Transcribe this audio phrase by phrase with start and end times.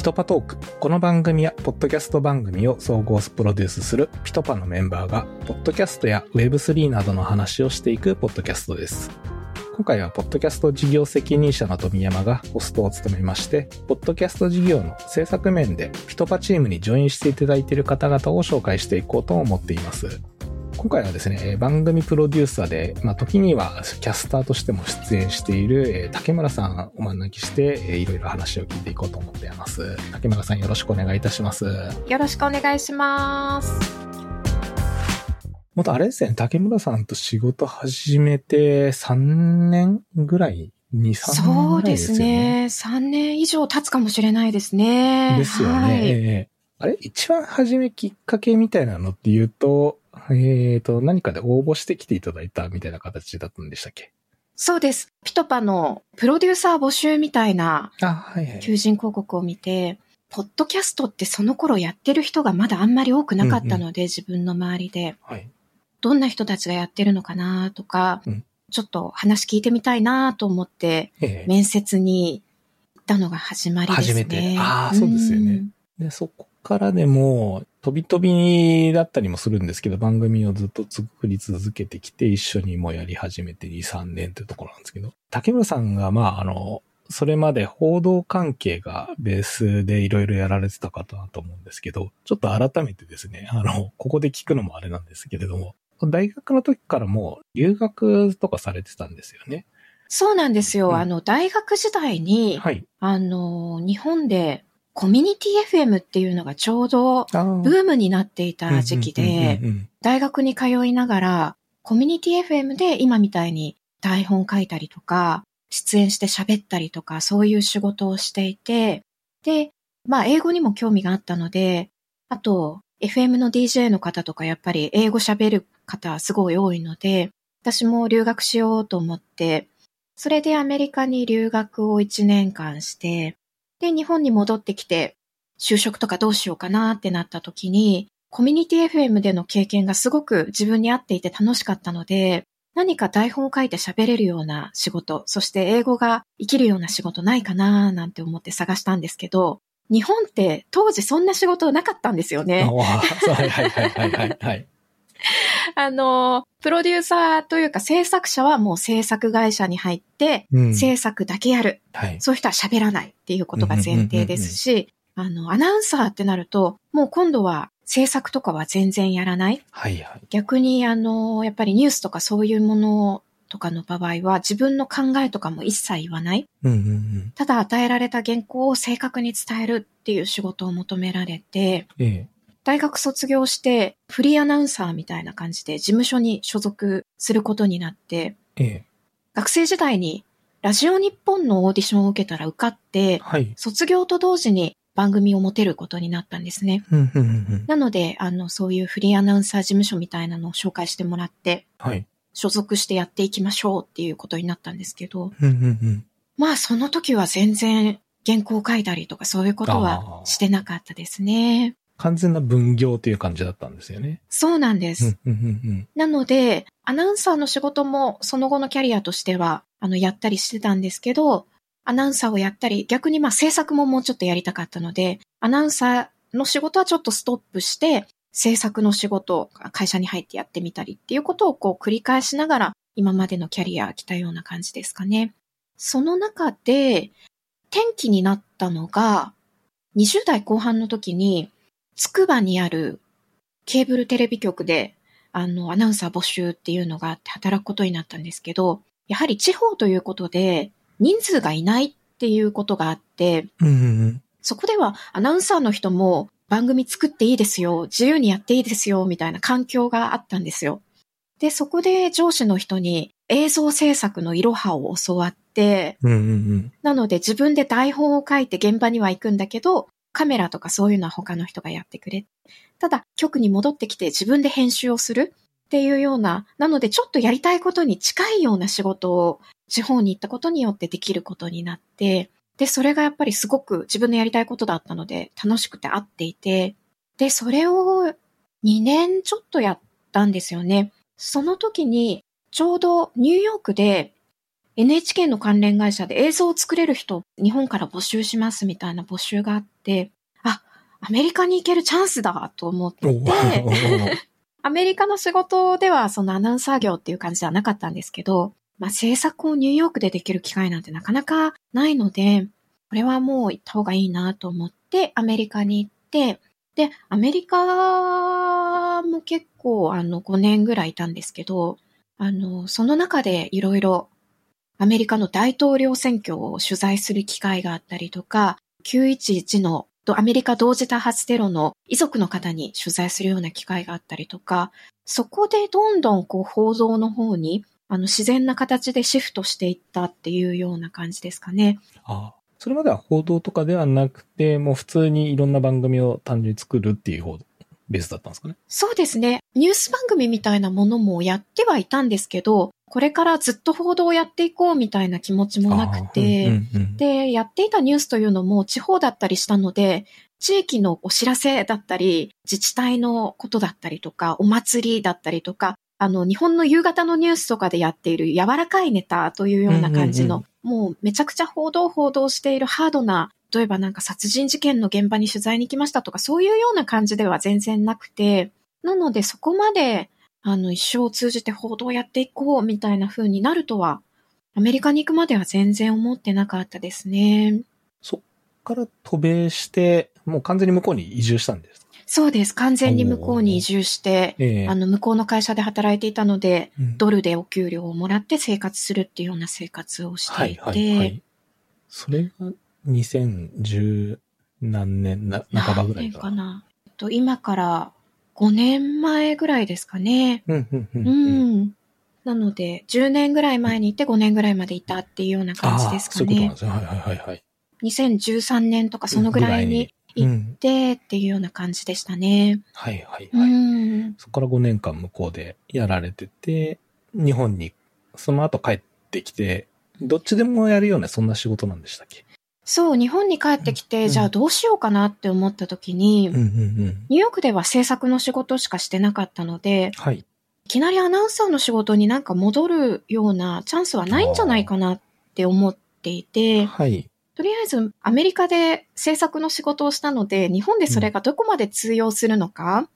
[0.00, 0.56] PitPa トーク。
[0.80, 9.10] この番組は、ポッドキャスト番組を総合プロデュースする PitPa のメンバーが、ポッドキャストや Web3 などの話をしていくポッドキャストです。
[9.76, 20.22] 今回は、ポッドキャスト事業責任者の富山がホストを務めまして、ポッドキャスト事業の制作面で、 PitPa チームにジョインしていただいている方々を紹介していこうと思っています。
[20.80, 29.94] 今回はですね、えー番組プロデューサーで、まあ、時にはキャスターとしても出演している、えー竹村さんをお招きして、えーいろいろ話を聞いていこうと思っています。
[30.10, 31.66] 竹村さんよろしくお願いいたします。
[32.08, 33.70] よろしくお願いします。
[35.74, 39.14] もっとあれですね、竹村さんと仕事始めて3
[39.68, 42.26] 年ぐらい ?2、3年そうでぐらいですよすね。
[42.62, 42.64] ね。
[42.66, 45.36] 3年以上経つかもしれないですね。
[45.36, 45.74] ですよね。
[45.74, 46.08] はい。
[46.08, 46.50] えー
[46.82, 46.96] あれ？
[47.02, 49.98] 一番初めきっかけみたいなのっていうと、
[50.30, 54.12] えっ、と、何かで応募してきていただいたみたいな形だったんでしたっけ？
[54.56, 55.12] そうです。
[55.24, 58.60] ピトパのプロデューサー募集みたいなあ、はいはい。
[58.60, 65.16] 求人広告を見て、ポッドキャストってその頃やってる人がまだあんまり多くなかったので、自分の周りで。
[65.22, 65.48] はい。
[66.00, 72.40] どんな人たちがやってるのかなとか、うんちょっと話聞いてみたいなと思って、ええ面接に
[72.94, 74.14] 行ったのが始まりですね。
[74.14, 99.66] 初めてあーそうですよねんで、そこからでも、飛び飛びだったりもするんですけど、番組をずっと作り続けてきて、一緒にもうやり始めて2、3年というところなんですけど、竹村さんが、まあ、あの、それまで報道関係がベースでいろいろやられてた方だと思うんですけど、ちょっと改めてですね、あの、ここで聞くのもあれなんですけれども、大学の時からもう留学とかされてたんですよね。
[100.08, 100.90] そうなんですよ。
[100.90, 102.84] うんあの、大学時代に、はい。
[103.00, 109.60] あの、日本でコミュニティ FM っていうのがちょうどブームになっていた時期で
[110.02, 119.02] 大学に通いながら、コミュニティ FM で今みたいに台本書いたりとか、出演して喋ったりとか、そういう仕事をしていて、
[119.44, 119.70] で、
[120.06, 121.90] まあ、英語にも興味があったので、
[122.28, 127.30] あと、FM の DJ の方とかやっぱり英語喋る方すごい多いので、
[127.62, 129.68] 私も留学しようと思って、
[130.16, 133.36] それでアメリカに留学を1年間して、
[133.80, 135.16] で、日本に戻ってきて、
[135.58, 149.60] 就職とかどうしようかなってなった時に、コミュニティ FM での経験がすごく自分に合っていて楽しかったので、何か台本を書いて喋れるような仕事、そして英語が生きるような仕事ないかななんて思って探したんですけど、
[149.90, 152.62] 日本って当時そんな仕事なかったんですよね。
[152.62, 154.68] はいはいはいはい。
[155.74, 161.80] あの、プロデューサーというか制作者はもう制作会社に入って、うん制作だけやる。
[161.92, 162.20] はい。
[162.20, 169.62] そういう人は喋らないっていうことが前提ですし、あの、アナウンサーってなると、もう今度は制作とかは全然やらない。
[169.70, 170.20] はいはい。
[170.30, 176.46] 逆に、あの、やっぱりニュースとかそういうものとかの場合は自分の考えとかも一切言わない。
[176.62, 177.32] うんうんうん。
[177.34, 182.28] ただ与えられた原稿を正確に伝えるっていう仕事を求められて、ええ。
[182.64, 188.84] 大学卒業してフリーアナウンサーみたいな感じで事務所に所属することになって、ええ。
[189.34, 190.24] 学生時代に
[190.62, 193.52] ラジオ日本のオーディションを受けたら受かって、はい。
[193.56, 196.84] 卒業と同時に番組を持てることになったんですね。
[197.66, 202.06] なので、あの、そういうフリーアナウンサー事務所みたいなのを紹介してもらって、はい。
[202.34, 205.32] 所属してやっていきましょうっていうことになったんですけど。
[206.36, 211.76] まあその時は全然原稿を書いたりとかそういうことあはーしてなかったですね。
[212.00, 214.22] 完全な分業という感じだったんですよね。
[214.30, 215.18] そうなんです。
[215.26, 221.46] うんうんうんなので、アナウンサーの仕事もその後のキャリアとしては、あの、やったりしてたんですけど、
[221.84, 235.34] アナウンサーをやったり、逆にまあ制作ももうちょっとやりたかったので、アナウンサーの仕事はちょっとストップして、制作の仕事を会社に入ってやってみたりっていうことをこう繰り返しながら、今までのキャリア来たような感じですかね。
[235.76, 237.10] その中で、
[237.70, 239.34] 転機になったのが、
[239.96, 241.50] 20代後半の時に、
[242.00, 242.98] つくばにある
[243.66, 244.94] ケーブルテレビ局で、
[245.32, 253.68] あの、アナウンサー募集っていうのがあって働くことになったんですけど、やはり地方ということで、人数がいないっていうことがあって、うん。
[253.68, 254.22] うんうんうん。
[254.40, 260.80] そこではアナウンサーの人も番組作っていいですよ、自由にやっていいですよ、みたいな環境があったんですよ。
[261.38, 266.72] で、そこで上司の人に映像制作のいろはを教わって、うんうんうん。
[266.82, 272.26] なので自分で台本を書いて現場には行くんだけど、カメラとかそういうのは他の人がやってくれ。
[272.78, 286.76] ただ、局に戻ってきて自分で編集をするっていうような、なのでちょっとやりたいことに近いような仕事を地方に行ったことによってできることになって、で、それがやっぱりすごく自分のやりたいことだったので楽しくて合っていて、
[287.16, 288.14] で、それを
[288.64, 289.80] 2年ちょっとやっ
[290.12, 290.92] たんですよね。
[291.16, 294.14] その時にちょうどニューヨークで
[294.76, 299.69] NHK の関連会社で映像を作れる人、日本から募集しますみたいな募集があって、
[300.42, 300.62] あ、
[301.00, 303.08] アメリカに行けるチャンスだと思って。
[304.62, 312.48] アメリカの仕事ではそのアナウンサー業っていう感じではなかったんですけど、まあ制作をニューヨークでできる機会なんてなかなかないので、
[312.90, 316.40] これはもう行った方がいいなと思ってアメリカに行って、
[316.74, 321.78] で、アメリカも結構あの5年ぐらいいたんですけど、
[322.18, 324.08] あの、その中でいろいろ
[324.78, 334.72] アメリカの大統領選挙を取材する機会があったりとか、911のとアメリカ同時多発テロの遺族の方に取材するような機会があったりとか、
[335.04, 341.78] そこでどんどんこう報道の方にあの自然な形でシフトしていったっていうような感じですかね。
[342.04, 347.38] あそれまでは報道とかではなくて、もう普通にいろんな番組を単純に作るっていう方
[347.88, 348.56] ベースだったんですかね。
[348.68, 349.40] そうですね。
[349.54, 356.96] ニュース番組みたいなものもやってはいたんですけど、これからずっと報道をやっていこうみたいな気持ちもなくて、うんうんうん。
[356.96, 360.04] で、やっていたニュースというのも地方だったりしたので、
[360.40, 378.52] 地域のお知らせだったり、自治体のことだったりとか、お祭りだったりとか、あの、日本の夕方のニュースとかでやっている柔らかいネタというような感じの、うんもうめちゃくちゃ報道報道しているハードな、例えばなんか殺人事件の現場に取材に来ましたとか、そういうような感じでは全然なくて、
[378.82, 380.10] なのでそこまで、
[380.42, 384.00] あの、一生を通じて報道をやっていこうみたいな風になるとは、
[384.54, 387.60] アメリカに行くまでは全然思ってなかったですね。
[388.02, 388.20] そっ
[388.64, 391.86] から渡米して、もう完全に向こうに移住したんですか？
[392.06, 392.54] そうです。
[392.54, 401.22] 完全に向こうに移住して、ええあの、向こうの会社で働いていたので、うんドルでお給料をもらって生活するっていうような生活をしていて、はいはいはい。
[401.88, 402.52] それが
[402.88, 404.18] 2010
[404.60, 406.64] 何年な、半ばぐらいかかな。
[406.86, 407.92] えっと今から
[408.40, 410.42] 5年前ぐらいですかね。
[410.48, 411.60] うんうんうんううん。
[411.64, 411.72] ん。
[412.24, 416.56] なので、10年ぐらい前にいて5年ぐらいまでいたっていうような感じですかそういうことなんねで。
[416.56, 416.70] すね。
[416.70, 417.44] はいはいはいはい。
[417.82, 422.60] 2013年とかそのぐらいに行ってっていうような感じでしたね。
[422.72, 423.50] はいはいうはい。
[423.50, 424.14] ん。
[424.16, 426.78] そこから5年間向こうでやられてて、
[427.14, 427.72] 日本に
[428.16, 429.66] その後帰ってきて、
[430.00, 432.24] どっちでもやるようなそんな仕事なんでしたっけ？
[432.70, 437.06] そう、日本に帰ってきて、うんじゃあどうしようかなって思った時に、うんうんうん。
[437.08, 440.18] ニューヨークでは制作の仕事しかしてなかったので、はい。
[440.18, 440.24] い
[440.68, 445.00] きなりアナウンサーの仕事になんか戻るようなチャンスはないんじゃないかなっ
[445.34, 447.10] て思っていて、はい。
[447.34, 452.88] とりあえずアメリカで制作の仕事をしたので、日本でそれがどこまで通用するのか、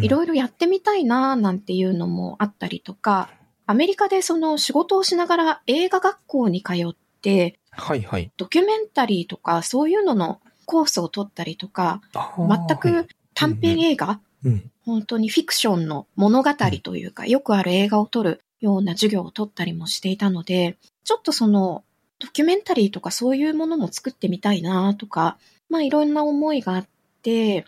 [0.00, 3.30] いろいろやってみたいななんていうのもあったりとか、
[3.66, 8.30] アメリカでその仕事をしながら映画学校に通って、はいはい。
[8.36, 14.70] ドキュメンタリーとかそういうののコースを取ったりとか、全く短編映画、うん。
[14.84, 21.84] 本当にフィクションの物語というか、よくある映画を撮るような授業を取ったりもしていたので、ちょっとその、
[22.18, 25.38] ドキュメンタリーとかそういうものも作ってみたいなとか、
[25.68, 26.86] まあいろんな思いがあっ
[27.22, 27.64] て、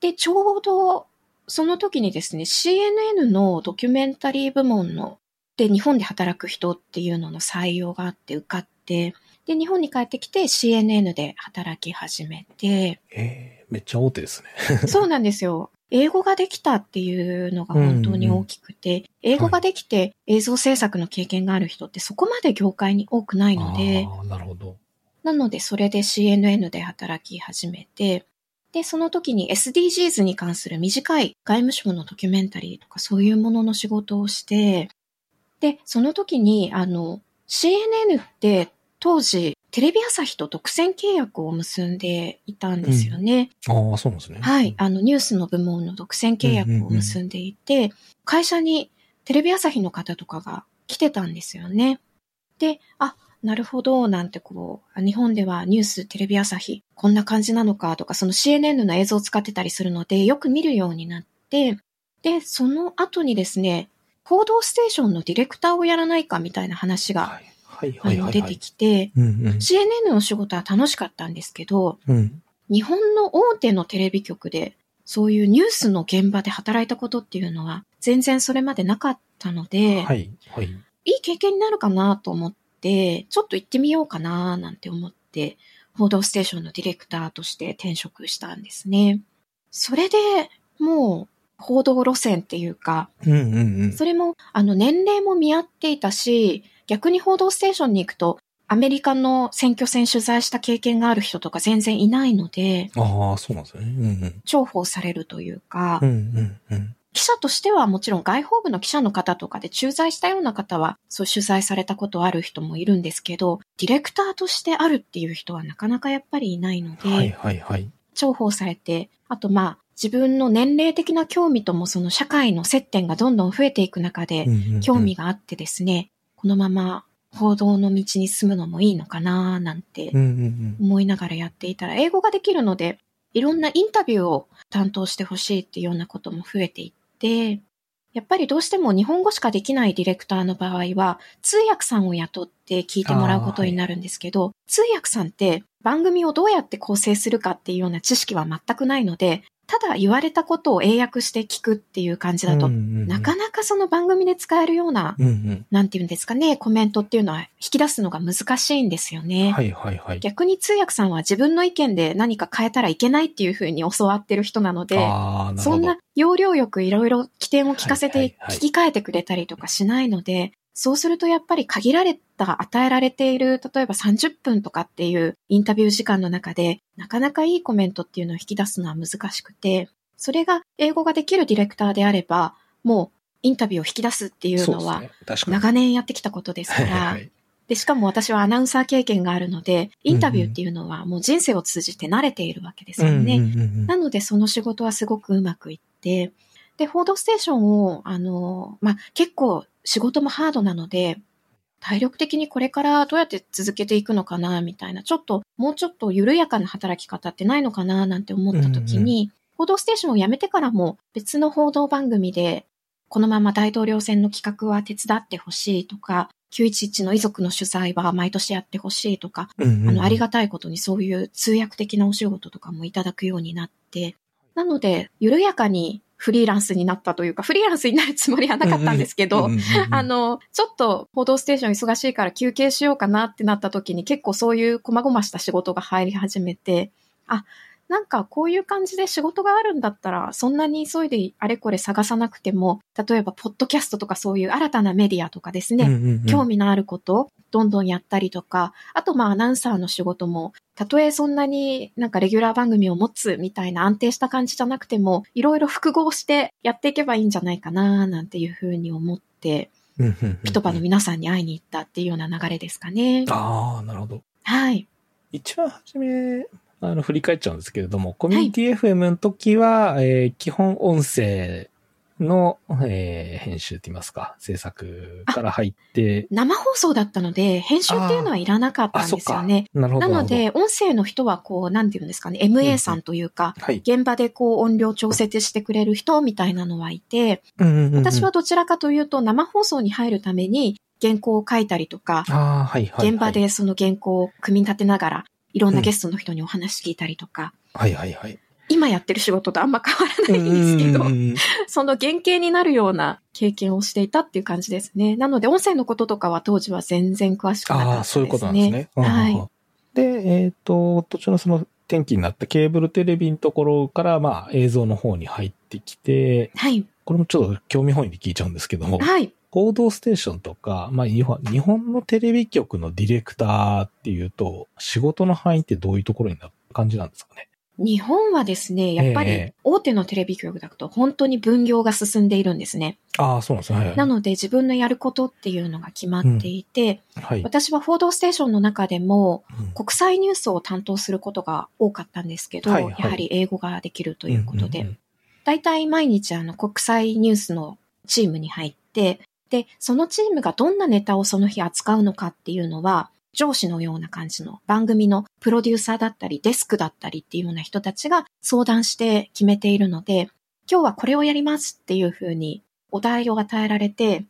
[0.00, 1.06] で、ちょうど
[1.46, 5.18] その時にですね、CNN のドキュメンタリー部門の、
[5.56, 9.14] で、日本で働く人っていうのの採用があって受かって、
[9.46, 14.88] で、日本に帰ってきて CNN で働き始めて、えー、めっちゃ大手ですね。
[14.88, 15.70] そうなんですよ。
[15.90, 24.76] 英語ができたっていうのが本当に大きくて、英語ができて映像制作の経験がある人ってそこまで業界に多くないので、なるほど。
[25.22, 28.26] なのでそれで CNN で働き始めて、
[28.72, 34.88] で、その時に SDGs に関する短い外務省のドキュメンタリーとかそういうものの仕事をして、
[35.60, 38.73] で、その時にあの CNN って
[39.04, 43.50] 当時テレビ朝日と独占契約を結んでいたんですよね。
[43.68, 44.38] ああ、そうなんですね。
[44.40, 44.74] はい。
[44.78, 47.92] あの、ニュースの部門の独占契約を結んでいて、
[48.24, 48.90] 会社に
[49.26, 52.00] テレビ朝日の方とかが来てたんですよね。
[52.58, 61.76] で、あ、なるほど、なんてこう、あ日本ではニューステレビ朝日、こんな感じなのかとか、その CNN の映像を使ってたりするので、よく見るようになって、
[62.22, 63.90] で、その後にですね、
[64.24, 67.53] 報道ステーションのディレクターをやらないかみたいな話が、はい。
[67.74, 68.32] はいはいはい。
[68.32, 69.46] 出てきて、うんうん。
[69.56, 72.42] CNN の仕事は楽しかったんですけど、うん。
[72.70, 80.30] 日本の大手のテレビ局で、そういうニュースの現場で働いたことっていうのは、全然それまでなかったので、はい。
[80.48, 80.66] はい。
[81.04, 85.58] いい経験になるかなと思って、ちょっと行ってみようかななんて思って、
[85.96, 89.20] 報道ステーションのディレクターとして転職したんですね。
[89.70, 90.16] それで
[90.78, 93.92] もう、報道路線っていうか、うんうんうん。
[93.92, 103.88] それも、あの、年齢も見合っていたし、逆に報道ステーションに行くと、アメリカの選挙戦取材した経験がある人とか全然いないので、ああ、そうなんですよね。
[103.88, 104.42] うんうん。
[104.44, 106.96] 重宝されるというか、うんうんうん。
[107.12, 117.88] 記者としてはもちろん外報部の記者の方とかで駐在したような方は、そう取材されたことある人もいるんですけど、ディレクターとしてあるっていう人はなかなかやっぱりいないので、はいはいはい。
[118.14, 124.46] 重宝されて、あとまあ、自分の年齢的な興味ともその社会の接点がどんどん増えていく中で、
[124.80, 126.10] 興味があってですね、
[126.44, 130.10] このまま報道の道に進むのもいいのかななんて
[130.78, 132.98] 思いながらやっていたら、英語ができるので、
[133.32, 137.62] いろんなインタビューを担当してほしいっていうようなことも増えていって、
[138.12, 159.52] やっぱりどうしても日本語しかできないディレクターの場合は、通訳さんを雇って聞いてもらうことになるんですけど、はい、通訳さんって番組をどうやって構成するかっていうような知識は全くないので、ただ言われたことを英訳して聞くっていう感じだと、うんうんうん、なかなかその番組で使えるような、うんうん、なんていうんですかね、コメントっていうのは引き出すのが難しいんですよね。
[159.52, 160.20] はいはいはい。
[160.20, 164.96] 逆に通訳さんは自分の意見で何か変えたらいけないっていうふうに教わってる人なので、
[165.56, 185.02] そんな要領よくいろいろ起点を聞かせて聞き換えてくれたりとかしないので、そうするとやっぱり限られた与えられている、例えば30分とかっていうインタビュー時間の中で、なかなかいいコメントっていうのを引き出すのは難しくて、それが英語ができるディレクターであれば、もうインタビューを引き出すっていうのは、
[185.46, 187.18] 長年やってきたことですから、
[187.68, 193.38] で、しかも私はアナウンサー経験があるので、インタビューっていうのはもう人生を通じて慣れているわけですよね。
[193.86, 196.32] なのでその仕事はすごくうまくいって、
[196.78, 201.18] で、報道ステーションを、あの、まあ、結構仕事もハードなので、
[201.80, 212.64] 体力的にこれからどうやって続けていくのかな、みたいな、ちょっと、もうちょっと緩やかな働き方ってないのかな、なんて思った時に、うんうん、報道ステーションを辞めてからも別の報道番組で、
[213.08, 224.16] このまま大統領選の企画は手伝ってほしいとか、911の遺族の取材は毎年やってほしいとか、うんうん、あの、ありがたいことにそういう通訳的なお仕事とかもいただくようになって、
[224.54, 229.48] なので、緩やかにフリーランスになったというか、フリーランスになるつもりはなかったんですけど、
[229.90, 236.92] あの、ちょっと報道ステーション忙しいから休憩しようかなってなった時に結構そういう細々した仕事が入り始めて、
[237.26, 237.44] あ、
[237.88, 259.70] なんかこういう感じで仕事があるんだったら、そんなに急いであれこれ探さなくても、例えばポッドキャストとかそういう新たなメディアとかですね、うんうんうん、興味のあることどんどんやったりとか、あとまあアナウンサーの仕事も、たとえそんなになんかレギュラー番組を持つみたいな安定した感じじゃなくても、いろいろ複合してやっていけばいいんじゃないかな、なんていうふうに思って、
[260.42, 263.24] ピトパの皆さんに会いに行ったっていうような流れですかね。
[263.28, 264.22] ああ、なるほど。
[264.42, 264.88] はい。
[265.30, 266.46] 一番初め、
[266.90, 271.70] あの、振り返っちゃうんですけれども、コミュニティ FM の時は、はい、えー、基本音声
[272.20, 276.26] の、えー、編集って言いますか、制作から入って。
[276.30, 279.66] 生放送だったので、編集っていうのはいらなかったんですよね。
[279.74, 280.08] なるほど。
[280.08, 295.24] なので、音声の人はこう、なんていうんですかね、MA さんというか、うんはい、現場でこう、音量調節してくれる人みたいなのはいて、うんうんうん、私はどちらかというと、生放送に入るために、原稿を書いたりとか、はいはい、現場でその原稿を組み立てながら、
[295.54, 297.54] いろんなゲストの人にお話聞いたりとか。
[297.72, 298.38] はいはいはい。
[298.68, 301.04] 今やってる仕事とあんま変わらないんですけど、
[301.68, 305.16] その原型になるような経験をしていたっていう感じですね。
[305.16, 307.98] なので、音声のこととかは当時は全然詳しくなかったですね。
[307.98, 308.88] ああ、そういうことなんですね。
[308.96, 309.48] はい。
[309.94, 316.84] で、えっ、ー、と、途中のその転機になったケーブルテレビのところから、まあ、映像の方に入ってきて、はい。
[317.04, 319.33] これもちょっと興味本位で聞いちゃうんですけども、はい。
[319.54, 327.46] 報道ステーションとか、まあ日本、日本のテレビ局のディレクターっていうと、仕事の範囲ってどういうところになる感じなんですかね？
[327.78, 332.98] 日本はですね、やっぱり大手のテレビ局だと本当に分業が進んでいるんですね。
[333.16, 333.94] ああ、そうなんですね。
[333.96, 339.44] なので自分のやることっていうのが決まっていて、うんはい、私は報道ステーションの中でも
[339.76, 344.96] 国際ニュースを担当することが多かったんですけど、やはり英語ができるということで、
[345.44, 349.20] 大体毎日あの国際ニュースのチームに入って、
[349.54, 360.28] で、そのチームがどんなネタをその日扱うのかっていうのは、上司のような感じの番組のプロデューサーだったり、デスクだったりっていうような人たちが相談して決めているので、
[360.68, 364.24] 今日はこれをやりますっていうふうにお題を与えられて、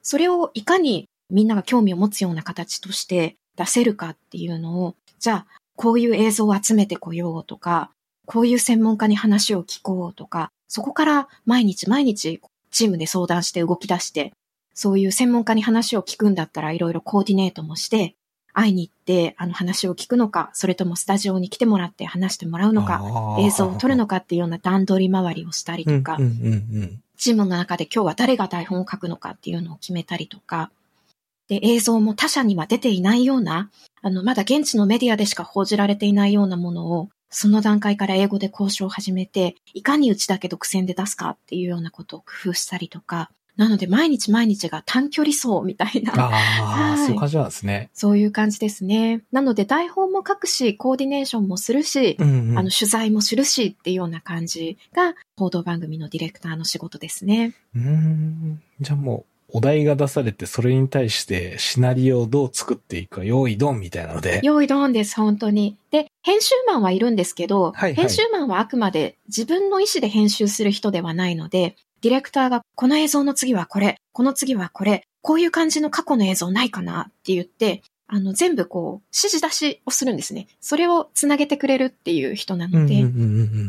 [0.00, 7.90] それをいかにみんなが興味を持つような形として出せるかっていうのを、じゃあ、こういう映像を集めてこようとか、
[8.24, 14.32] こういう専門家に話を聞こうとか、そこから毎日毎日チームで相談して動き出して、
[14.74, 18.14] そういう専門家に話を聞くんだったらいろいろコーディネートもして、
[18.54, 26.18] 会いに行ってあの話を聞くのか、それともスタジオに来てもらって話してもらうのか、映像を撮るのかっていうような段取り回りをしたりとか、
[27.16, 30.70] チームの中で今日は誰が台本を書くのかっていうのを決めたりとか、
[31.48, 46.12] で、映像も他社には出ていないような、あの、まだ現地のメディアでしか報じられていないようなものをその段階から英語で交渉を始めて、いかにうちだけ独占で出すかっていうようなことを工夫したりとか、なので毎日毎日が短距離走みたいな。
[46.14, 47.90] ああ、はいそういう感じなんですね。
[47.92, 49.22] そういう感じですね。
[49.30, 57.54] なので台本も書くし、コーディネーションもするし、うんうんあの取材もするしっていうような感じが報道番組のディレクターの仕事ですね。
[57.74, 58.62] うーん。
[58.80, 64.40] じゃあもう、お題が出されて、それに対してシナリオをどう作っていくか、用意ドンみたいなので。
[64.42, 65.76] 用意ドンです、本当に。
[65.90, 80.48] で、編集マンはいるんですけど、はいはい編集マンはあくまで自分の意思で編集する人ではないので、ディレクターがこの映像の次はこれ、この次はこれ、こういう感じの過去の映像ないかなって言って、あの、全部こう、指示出しをするんですね。
[80.60, 83.06] それをつなげてくれるっていう人なので、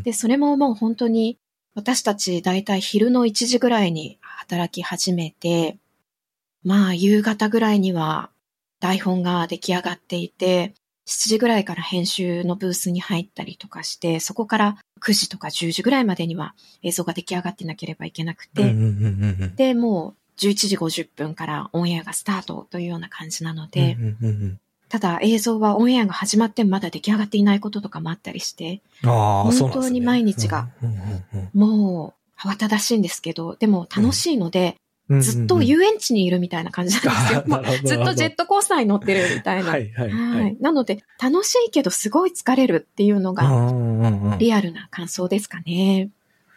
[0.02, 1.38] で、それももう本当に、
[1.74, 5.78] 私たちだいたい昼の1時ぐらいに働き始めて、
[6.62, 8.30] まあ夕方ぐらいには
[8.80, 10.74] 台本が出来上がっていて、
[11.06, 30.68] 7時ぐらいから編集のブースに入ったりとかして、そこから9時とか10時ぐらいまでには映像が出来上がってなければいけなくて、うんうんうんうんで、もう11時50分からオンエアがスタートというような感じなので、うんうんうんただ映像はオンエアが始まってもまだ出来上がっていないこととかもあったりして、本当に毎日が
[31.52, 34.74] もう慌ただしいんですけど、でも楽しいので、うん、
[35.20, 37.68] ずっと遊園地にいるみたいな感じなんですよ。
[37.84, 39.70] ずっとジェットコースターに乗ってるみたいな。
[39.70, 40.56] はいはいははいい。
[40.60, 46.08] なので、楽しいけどすごい疲れるっていうのうが、リアルな感想ですかね。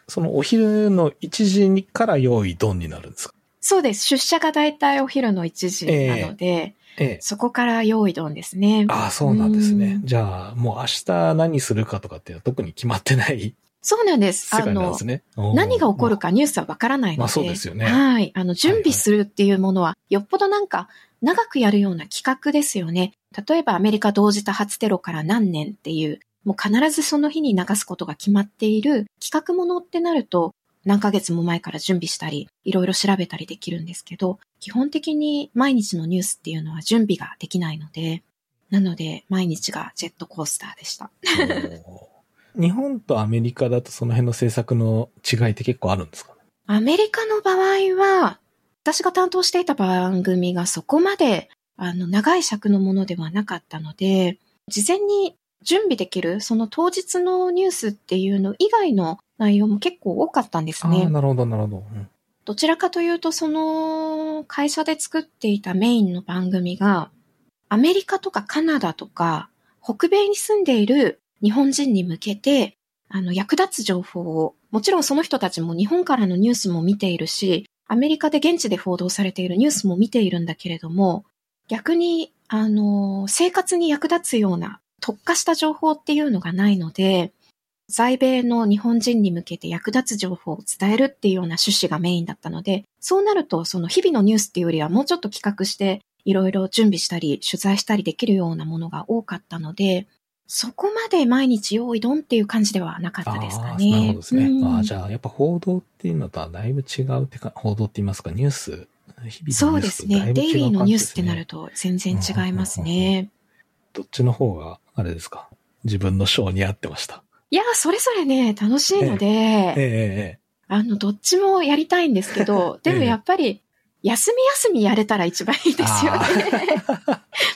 [0.08, 3.34] そのお昼の1時にから用意ドンになるんですか？
[3.60, 4.06] そうです。
[4.06, 7.18] 出社がだいたいお昼の1時なので、ええ。
[7.20, 8.86] そこから用意ドンですね。
[8.88, 10.06] ああ、そうなんですねう。
[10.06, 13.56] んじゃあ、もう明日何するかとかっていうのは特に決まってない
[13.90, 14.54] そうなんです。
[14.54, 15.24] 世あのね。
[15.56, 16.28] 何が起こるか。
[16.28, 17.20] かニュースはわからないので。
[17.20, 18.34] まあそうですよねはい。
[18.36, 20.90] あの、準備するっていうものは、よっぽどなんか、
[21.22, 23.14] 長くやるような企画ですよね。
[23.48, 30.54] 例えばアメリカ同時多発テロから何年っていう、もう必ずその日に流すことが決まっている企画ものってなると、
[30.84, 38.22] 何ヶ月も前から準備したり、いろいろ調べたりできるんですけど、基本的に毎日のニュースっていうのは準備ができないので、
[38.70, 41.10] なので毎日がジェットコースターでした。
[42.58, 46.40] 日本とアメリカだとその辺の政策の違いって結構あるんですかね？
[46.68, 48.40] アメリカの場合は、
[48.84, 61.08] 私が担当していた番組がそこまで、あの、長い尺のものではなかったので、事前に準備できる、その当日のニュースっていうの以外の内容も結構多かったんですね。
[61.08, 61.78] なるほど、なるほど。
[61.78, 62.10] うん
[62.46, 67.12] どちらかというと、その会社で作っていたメインの番組が、
[67.68, 69.50] アメリカとかカナダとか、
[69.84, 72.74] 北米に住んでいる日本人に向けて、
[73.10, 81.24] あの、役立つ情報を、もちろんその人たちも日本からのニュースも見ているし、アメリカで現地で報道されているニュースも見ているんだけれども、
[81.70, 87.32] 逆に、あの、生活に役立つような特化した情報っていうのがないので、
[87.90, 100.08] 在米の日本人に向けて役立つ情報を伝えるっていうような趣旨がメインだったので、そうなると、その日々のニュースっていうよりはもうちょっと企画して、いろいろ準備したり、取材したりできるようなものが多かったので、
[100.48, 103.92] そこまで毎日用意ドンっていう感じではなかったですかね。
[103.92, 104.46] なるほどですね。
[104.46, 108.88] うんああ、じゃあ、やっぱ報道っていうのとはだいぶ違うってか、報道って言いますか、ニュース、
[109.28, 110.34] 日々のニュースとだいぶ違うそうですね。
[110.34, 111.68] デイリーのニュースってなると。
[111.68, 113.30] と全然違いますね。
[113.94, 115.50] どっちの方が、あれですか、
[115.84, 117.24] 自分の章に合ってました。
[117.50, 123.62] いや、それぞれね、楽しいので、ええあの、どっちもやりたいんですけど、 でもやっぱり、
[124.04, 126.20] 休み休みやれたら一番いいですよね。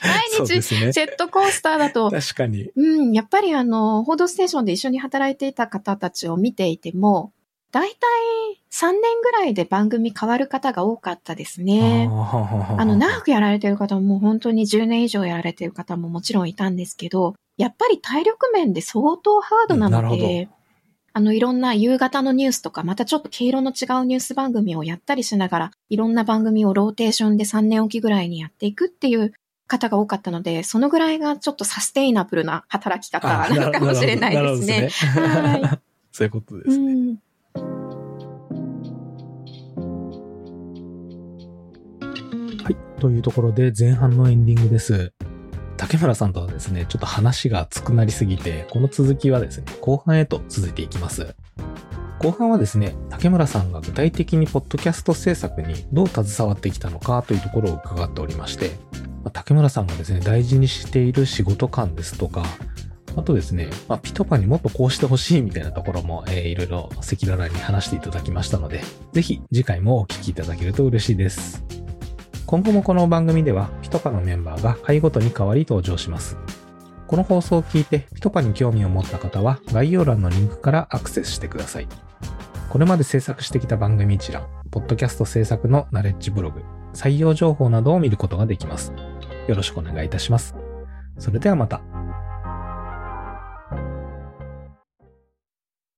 [0.02, 2.70] 毎日、ジェットコースターだと、確かに。
[2.76, 7.32] うん、やっぱりあの、報道ステーションで一緒に働いていた方たちを見ていても、
[7.72, 12.08] だいたい3年ぐらいで番組変わる方が多かったですね。
[12.10, 20.48] ああの、長くやられてる方も本当に10年以上やられてる方ももちろんいたんですけど、やっぱり体力面で相当ハードななるほので、
[21.14, 29.34] あの、いろんな夕方のニュースとか、またちょっと毛色の違うニュース番組をやったりしながら、いろんな番組をローテーションで3年おきぐらいにやっていくっていう
[29.66, 34.88] 方が多かったので、そのぐらいがちょっとサステイナブルな働き方なのかもしれないですね。
[35.20, 35.80] はい。
[36.12, 36.92] そういうことですね。
[36.92, 37.18] うん
[42.62, 43.00] はい。
[43.00, 45.12] というところで前半のエンディングです。
[45.82, 51.34] 竹村さんとはですね、ちょっと話が熱くなりすぎて、この続きはですね、後半へと続いていきます。
[52.20, 58.70] 後半はですね、竹村さんが具体的にポッドキャスト制作にどう携わってきたのかというところを伺っておりまして、
[59.32, 62.44] 竹村さんがですね、大事にしている仕事感ですとか、
[63.16, 68.82] あとですね、まあ、ピトパにもっとこうしてほしいみたいなところも、えーいろいろ赤裸々に話していただきましたので、
[69.14, 71.71] ぜひ次回もお聞きいただけると嬉しいです。
[72.52, 76.36] 今後もこの番組では、ピトパのメンバーが回ごとに変わり登場します。
[77.06, 81.88] この放送を聞いてひとかに興味を持った方は概要欄のリンクからアクセスしてください。
[82.68, 86.60] これまで制作してきた番組一覧、ポッドキャスト制作のナレッジブログ、
[86.92, 88.92] 採用情報などを見ることができます。
[89.48, 90.54] よろしくお願いいたします。
[91.16, 91.80] それではまた。